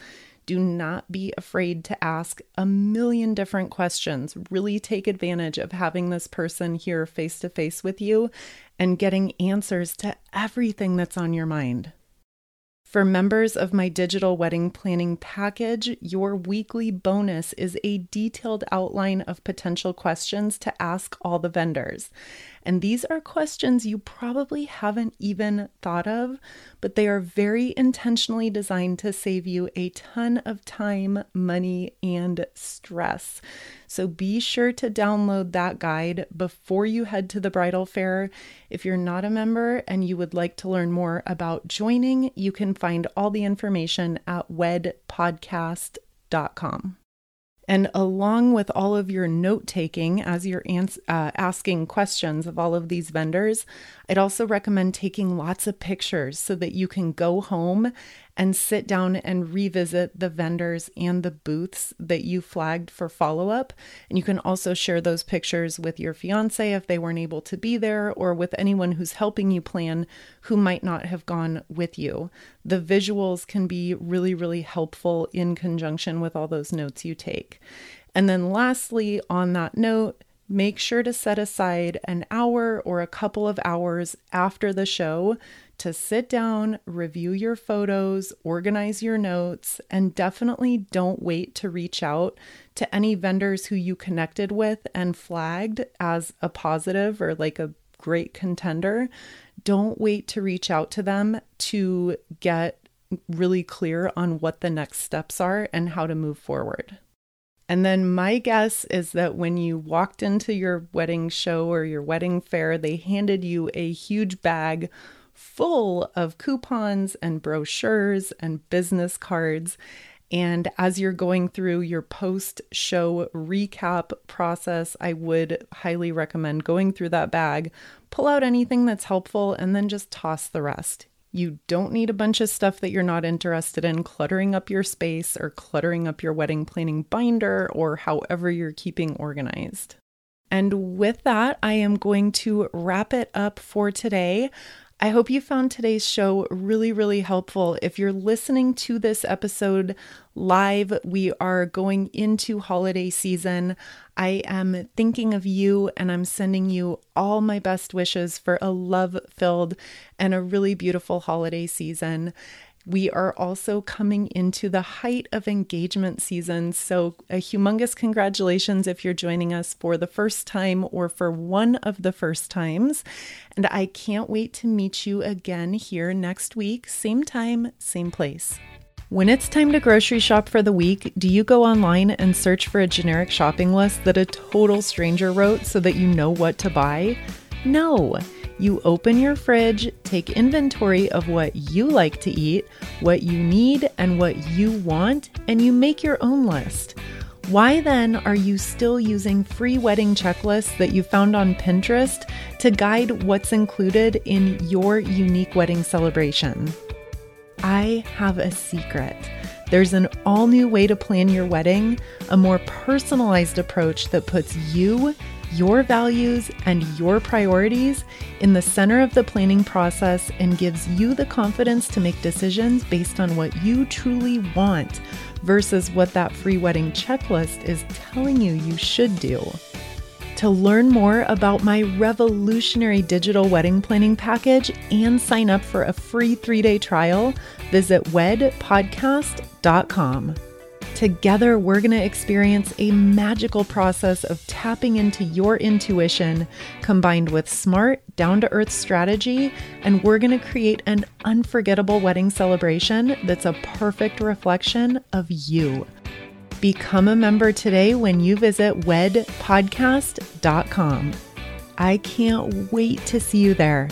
Do 0.47 0.60
not 0.60 1.12
be 1.12 1.34
afraid 1.38 1.84
to 1.86 2.04
ask 2.04 2.41
a 2.56 2.65
million 2.65 3.34
different 3.34 3.69
questions. 3.69 4.36
Really 4.49 4.80
take 4.80 5.08
advantage 5.08 5.58
of 5.58 5.71
having 5.71 6.10
this 6.10 6.28
person 6.28 6.75
here 6.75 7.06
face 7.06 7.39
to 7.39 7.49
face 7.49 7.84
with 7.84 8.01
you 8.01 8.30
and 8.78 8.99
getting 8.99 9.34
answers 9.39 9.95
to 9.97 10.15
everything 10.34 10.97
that's 10.97 11.17
on 11.17 11.34
your 11.34 11.47
mind. 11.47 11.93
For 12.95 13.04
members 13.04 13.58
of 13.58 13.73
my 13.73 13.89
digital 13.89 14.38
wedding 14.38 14.71
planning 14.71 15.17
package, 15.17 15.97
your 15.99 16.34
weekly 16.34 16.91
bonus 16.91 17.51
is 17.54 17.78
a 17.84 18.08
detailed 18.10 18.63
outline 18.71 19.19
of 19.21 19.43
potential 19.43 19.93
questions 19.93 20.58
to 20.60 20.82
ask 20.82 21.17
all 21.21 21.39
the 21.39 21.49
vendors. 21.49 22.10
And 22.65 22.82
these 22.82 23.06
are 23.06 23.21
questions 23.21 23.86
you 23.86 23.99
probably 23.99 24.65
haven't 24.65 25.13
even 25.19 25.69
thought 25.82 26.08
of, 26.08 26.39
but 26.82 26.95
they 26.95 27.08
are 27.08 27.19
very 27.19 27.75
intentionally 27.78 28.49
designed 28.49 28.97
to 28.99 29.13
save 29.13 29.45
you 29.45 29.69
a 29.75 29.89
ton 29.89 30.39
of 30.39 30.65
time, 30.65 31.23
money, 31.34 31.93
and 32.01 32.47
stress. 32.56 33.39
So 33.88 34.08
be 34.08 34.39
sure 34.39 34.71
to 34.73 34.89
download 34.89 35.51
that 35.51 35.78
guide 35.78 36.25
before 36.36 36.88
you 36.88 37.04
head 37.04 37.30
to 37.32 37.39
the 37.39 37.51
bridal 37.51 37.86
fair. 37.86 38.32
If 38.69 38.84
you're 38.84 38.97
not 38.97 39.23
a 39.23 39.30
member 39.30 39.84
and 39.88 40.04
you 40.04 40.17
would 40.17 40.34
like 40.34 40.58
to 40.58 40.67
learn 40.67 40.91
more 40.91 41.23
about 41.28 41.67
joining, 41.67 42.32
you 42.36 42.51
can 42.51 42.73
find 42.73 43.06
all 43.15 43.30
the 43.30 43.45
information 43.45 44.17
at 44.28 44.51
wedpodcast.com. 44.51 46.97
And 47.67 47.89
along 47.93 48.54
with 48.54 48.69
all 48.75 48.95
of 48.95 49.10
your 49.10 49.28
note 49.28 49.65
taking 49.67 50.21
as 50.21 50.45
you're 50.45 50.63
ans- 50.67 50.99
uh, 51.08 51.32
asking 51.36 51.88
questions 51.88 52.45
of 52.47 52.60
all 52.60 52.75
of 52.75 52.89
these 52.89 53.10
vendors, 53.10 53.65
I'd 54.08 54.17
also 54.17 54.45
recommend 54.45 54.93
taking 54.93 55.38
lots 55.38 55.65
of 55.67 55.80
pictures 55.80 56.38
so 56.38 56.56
that 56.56 56.73
you 56.73 56.88
can 56.88 57.12
go 57.12 57.41
home 57.41 57.91
and 58.38 58.56
sit 58.56 58.86
down 58.86 59.15
and 59.17 59.54
revisit 59.54 60.19
the 60.19 60.30
vendors 60.30 60.89
and 60.98 61.24
the 61.24 61.32
booths 61.32 61.93
that 62.00 62.26
you 62.26 62.41
flagged 62.41 62.91
for 62.91 63.08
follow 63.08 63.50
up. 63.50 63.71
And 64.10 64.17
you 64.17 64.24
can 64.24 64.39
also 64.39 64.74
share 64.74 65.00
those 65.00 65.24
pictures 65.24 65.80
with 65.80 66.00
your 66.00 66.13
fiance 66.13 66.74
if 66.74 66.88
they 66.88 66.98
weren't 66.98 67.19
able 67.19 67.41
to 67.41 67.58
be 67.58 67.78
there 67.78 68.12
or 68.13 68.34
with 68.34 68.54
anyone 68.58 68.93
who's 68.93 69.13
helping 69.13 69.52
you 69.52 69.62
plan 69.62 70.06
who 70.41 70.58
might 70.58 70.84
not 70.84 71.06
have 71.06 71.26
gone 71.26 71.63
with 71.69 71.98
you. 71.98 72.30
The 72.63 72.82
visuals 72.82 73.48
can 73.48 73.67
be 73.67 73.93
really, 73.93 74.34
really 74.34 74.62
helpful 74.63 75.30
in 75.32 75.56
conjunction 75.56 76.19
with 76.19 76.36
all 76.36 76.48
those 76.48 76.74
notes 76.74 77.06
you 77.06 77.15
take. 77.15 77.62
And 78.13 78.30
then, 78.30 78.52
lastly, 78.52 79.21
on 79.30 79.54
that 79.54 79.78
note, 79.78 80.24
make 80.48 80.78
sure 80.78 81.04
to 81.04 81.12
set 81.12 81.39
aside 81.39 82.00
an 82.06 82.26
hour 82.30 82.82
or 82.86 83.02
a 83.02 83.08
couple 83.08 83.48
of 83.48 83.60
hours 83.65 84.15
after 84.32 84.71
the 84.71 84.86
show 84.86 85.38
to 85.78 85.94
sit 85.94 86.30
down, 86.30 86.80
review 86.86 87.32
your 87.32 87.56
photos, 87.56 88.34
organize 88.44 89.04
your 89.04 89.18
notes, 89.18 89.82
and 89.90 90.16
definitely 90.16 90.78
don't 90.78 91.22
wait 91.22 91.56
to 91.56 91.70
reach 91.70 92.02
out 92.02 92.38
to 92.76 92.94
any 92.94 93.16
vendors 93.16 93.68
who 93.68 93.76
you 93.76 93.96
connected 93.96 94.52
with 94.52 94.88
and 94.94 95.18
flagged 95.18 95.86
as 96.00 96.34
a 96.42 96.50
positive 96.50 97.22
or 97.22 97.36
like 97.36 97.60
a 97.60 97.74
great 97.98 98.34
contender. 98.34 99.10
Don't 99.64 100.00
wait 100.00 100.28
to 100.30 100.42
reach 100.42 100.70
out 100.70 100.92
to 100.92 101.04
them 101.04 101.40
to 101.58 102.18
get 102.40 102.88
really 103.30 103.64
clear 103.64 104.12
on 104.16 104.40
what 104.40 104.62
the 104.62 104.70
next 104.70 105.00
steps 105.00 105.40
are 105.40 105.70
and 105.74 105.90
how 105.90 106.08
to 106.08 106.16
move 106.16 106.38
forward. 106.38 106.98
And 107.68 107.84
then 107.84 108.14
my 108.14 108.38
guess 108.38 108.86
is 108.86 109.14
that 109.14 109.36
when 109.36 109.58
you 109.58 109.78
walked 109.78 110.22
into 110.22 110.54
your 110.54 110.88
wedding 110.94 111.30
show 111.30 111.68
or 111.68 111.84
your 111.84 112.02
wedding 112.02 112.42
fair, 112.42 112.78
they 112.78 112.96
handed 112.96 113.44
you 113.44 113.72
a 113.74 113.92
huge 113.92 114.42
bag 114.42 114.90
full 115.36 116.12
of 116.15 116.38
coupons 116.38 117.15
and 117.15 117.41
brochures 117.41 118.32
and 118.39 118.67
business 118.69 119.17
cards. 119.17 119.78
And 120.32 120.69
as 120.78 121.00
you're 121.00 121.12
going 121.12 121.50
through 121.50 121.82
your 121.82 122.02
post 122.02 122.62
show 122.71 123.30
recap 123.34 124.12
process, 124.28 124.98
I 125.00 125.13
would 125.13 125.67
highly 125.71 126.12
recommend 126.12 126.63
going 126.63 126.93
through 126.93 127.10
that 127.10 127.32
bag, 127.32 127.71
pull 128.10 128.28
out 128.28 128.41
anything 128.41 128.86
that's 128.86 129.04
helpful, 129.04 129.54
and 129.54 129.76
then 129.76 129.88
just 129.88 130.10
toss 130.10 130.48
the 130.48 130.63
rest. 130.63 131.06
You 131.32 131.60
don't 131.67 131.91
need 131.91 132.10
a 132.10 132.13
bunch 132.13 132.39
of 132.39 132.50
stuff 132.50 132.80
that 132.80 132.91
you're 132.91 133.04
not 133.04 133.26
interested 133.26 133.84
in 133.84 134.04
cluttering 134.04 134.56
up 134.56 134.69
your 134.69 134.84
space 134.84 135.36
or 135.36 135.50
cluttering 135.50 136.08
up 136.08 136.24
your 136.24 136.32
wedding 136.32 136.65
planning 136.65 137.04
binder 137.04 137.69
or 137.74 137.98
however 137.98 138.50
you're 138.50 138.71
keeping 138.71 139.17
organized. 139.17 139.95
And 140.50 140.98
with 140.98 141.24
that, 141.24 141.60
I 141.62 141.74
am 141.74 141.95
going 141.95 142.32
to 142.32 142.69
wrap 142.71 143.13
it 143.13 143.30
up 143.34 143.60
for 143.60 143.91
today. 143.91 144.50
I 145.06 145.10
hope 145.10 145.30
you 145.30 145.39
found 145.39 145.70
today's 145.70 146.04
show 146.04 146.48
really, 146.50 146.91
really 146.91 147.22
helpful. 147.22 147.78
If 147.80 148.00
you're 148.00 148.12
listening 148.12 148.74
to 148.74 148.98
this 148.98 149.24
episode 149.24 149.96
live, 150.34 150.98
we 151.04 151.32
are 151.39 151.68
going 151.68 152.08
into 152.12 152.58
holiday 152.58 153.12
season. 153.12 153.78
I 154.18 154.41
am 154.48 154.89
thinking 154.98 155.36
of 155.36 155.46
you 155.46 155.91
and 155.96 156.12
I'm 156.12 156.26
sending 156.26 156.72
you 156.72 157.02
all 157.15 157.39
my 157.41 157.60
best 157.60 157.94
wishes 157.94 158.39
for 158.39 158.58
a 158.63 158.72
love 158.72 159.15
filled 159.30 159.76
and 160.18 160.34
a 160.34 160.41
really 160.41 160.74
beautiful 160.74 161.20
holiday 161.20 161.68
season. 161.68 162.34
We 162.86 163.10
are 163.10 163.34
also 163.36 163.82
coming 163.82 164.28
into 164.28 164.69
the 164.69 164.82
height 164.82 165.28
of 165.32 165.48
engagement 165.48 166.21
season. 166.21 166.71
So, 166.74 167.15
a 167.30 167.38
humongous 167.38 167.95
congratulations 167.95 168.86
if 168.86 169.04
you're 169.04 169.13
joining 169.13 169.54
us 169.54 169.74
for 169.74 169.98
the 169.98 170.08
first 170.08 170.45
time 170.45 170.88
or 170.91 171.10
for 171.10 171.32
one 171.32 171.78
of 171.78 172.04
the 172.04 172.12
first 172.12 172.52
times. 172.52 173.04
And 173.58 173.65
I 173.71 173.88
can't 173.88 174.30
wait 174.30 174.54
to 174.54 174.67
meet 174.67 175.08
you 175.08 175.24
again 175.24 175.74
here 175.74 176.13
next 176.13 176.56
week, 176.56 176.88
same 176.88 177.24
time, 177.24 177.71
same 177.80 178.12
place. 178.12 178.60
When 179.10 179.30
it's 179.30 179.48
time 179.48 179.71
to 179.71 179.80
grocery 179.80 180.19
shop 180.19 180.50
for 180.50 180.62
the 180.62 180.71
week, 180.71 181.13
do 181.17 181.28
you 181.28 181.43
go 181.43 181.63
online 181.63 182.12
and 182.12 182.36
search 182.36 182.67
for 182.67 182.82
a 182.82 182.88
generic 182.88 183.32
shopping 183.32 183.74
list 183.74 184.04
that 184.04 184.17
a 184.17 184.26
total 184.26 184.82
stranger 184.82 185.32
wrote 185.32 185.65
so 185.65 185.80
that 185.80 185.95
you 185.95 186.08
know 186.08 186.32
what 186.32 186.58
to 186.60 186.69
buy? 186.69 187.17
No. 187.63 188.19
You 188.58 188.82
open 188.86 189.20
your 189.20 189.36
fridge, 189.36 189.91
take 190.04 190.30
inventory 190.30 191.12
of 191.12 191.28
what 191.28 191.56
you 191.56 191.88
like 191.88 192.22
to 192.22 192.32
eat, 192.32 192.65
what 193.02 193.22
you 193.22 193.44
need, 193.44 193.89
and 193.98 194.18
what 194.18 194.48
you 194.52 194.72
want, 194.80 195.30
and 195.48 195.62
you 195.62 195.74
make 195.74 196.04
your 196.04 196.18
own 196.22 196.46
list. 196.46 196.96
Why 197.50 197.82
then 197.82 198.15
are 198.15 198.34
you 198.36 198.58
still 198.58 199.00
using 199.00 199.44
free 199.44 199.78
wedding 199.78 200.15
checklists 200.15 200.78
that 200.78 200.94
you 200.94 201.04
found 201.04 201.36
on 201.36 201.54
Pinterest 201.56 202.28
to 202.60 202.72
guide 202.72 203.24
what's 203.24 203.52
included 203.52 204.22
in 204.26 204.58
your 204.68 205.00
unique 205.00 205.54
wedding 205.54 205.84
celebration? 205.84 206.74
I 207.62 208.04
have 208.15 208.38
a 208.38 208.52
secret. 208.52 209.18
There's 209.70 209.94
an 209.94 210.08
all 210.26 210.48
new 210.48 210.68
way 210.68 210.88
to 210.88 210.96
plan 210.96 211.28
your 211.30 211.46
wedding, 211.46 212.00
a 212.30 212.38
more 212.38 212.60
personalized 212.60 213.58
approach 213.58 214.10
that 214.10 214.28
puts 214.28 214.56
you 214.74 215.13
your 215.58 215.84
values 215.84 216.52
and 216.65 216.84
your 217.00 217.20
priorities 217.20 218.04
in 218.39 218.54
the 218.54 218.62
center 218.62 219.02
of 219.02 219.13
the 219.13 219.24
planning 219.24 219.63
process 219.63 220.32
and 220.39 220.58
gives 220.58 220.88
you 220.88 221.13
the 221.13 221.26
confidence 221.26 221.88
to 221.89 222.00
make 222.00 222.20
decisions 222.22 222.84
based 222.84 223.20
on 223.20 223.36
what 223.36 223.56
you 223.63 223.86
truly 223.86 224.39
want 224.56 225.02
versus 225.44 225.91
what 225.91 226.12
that 226.13 226.32
free 226.32 226.58
wedding 226.58 226.91
checklist 226.91 227.63
is 227.65 227.86
telling 227.89 228.41
you 228.41 228.54
you 228.54 228.78
should 228.78 229.18
do. 229.20 229.41
To 230.38 230.50
learn 230.50 230.89
more 230.89 231.26
about 231.30 231.63
my 231.63 231.84
revolutionary 231.84 233.02
digital 233.02 233.48
wedding 233.48 233.82
planning 233.82 234.18
package 234.18 234.70
and 234.91 235.20
sign 235.20 235.50
up 235.50 235.62
for 235.62 235.84
a 235.84 235.94
free 235.94 236.36
three 236.36 236.62
day 236.62 236.78
trial, 236.78 237.34
visit 237.72 238.04
wedpodcast.com. 238.06 240.36
Together, 240.95 241.60
we're 241.60 241.81
going 241.81 241.91
to 241.91 242.01
experience 242.01 242.73
a 242.77 242.89
magical 242.91 243.65
process 243.65 244.23
of 244.23 244.47
tapping 244.47 244.95
into 244.95 245.25
your 245.25 245.58
intuition 245.58 246.47
combined 246.81 247.29
with 247.29 247.49
smart, 247.49 248.01
down 248.15 248.39
to 248.39 248.49
earth 248.53 248.71
strategy, 248.71 249.51
and 249.81 250.01
we're 250.03 250.17
going 250.17 250.31
to 250.31 250.39
create 250.47 250.81
an 250.86 251.03
unforgettable 251.25 251.99
wedding 251.99 252.29
celebration 252.29 253.17
that's 253.25 253.45
a 253.45 253.51
perfect 253.62 254.21
reflection 254.21 255.01
of 255.12 255.29
you. 255.29 255.86
Become 256.62 257.10
a 257.10 257.15
member 257.15 257.51
today 257.51 257.93
when 257.93 258.21
you 258.21 258.38
visit 258.38 258.79
wedpodcast.com. 258.81 261.12
I 261.77 261.97
can't 261.97 262.71
wait 262.71 263.05
to 263.08 263.19
see 263.19 263.39
you 263.39 263.53
there. 263.53 263.89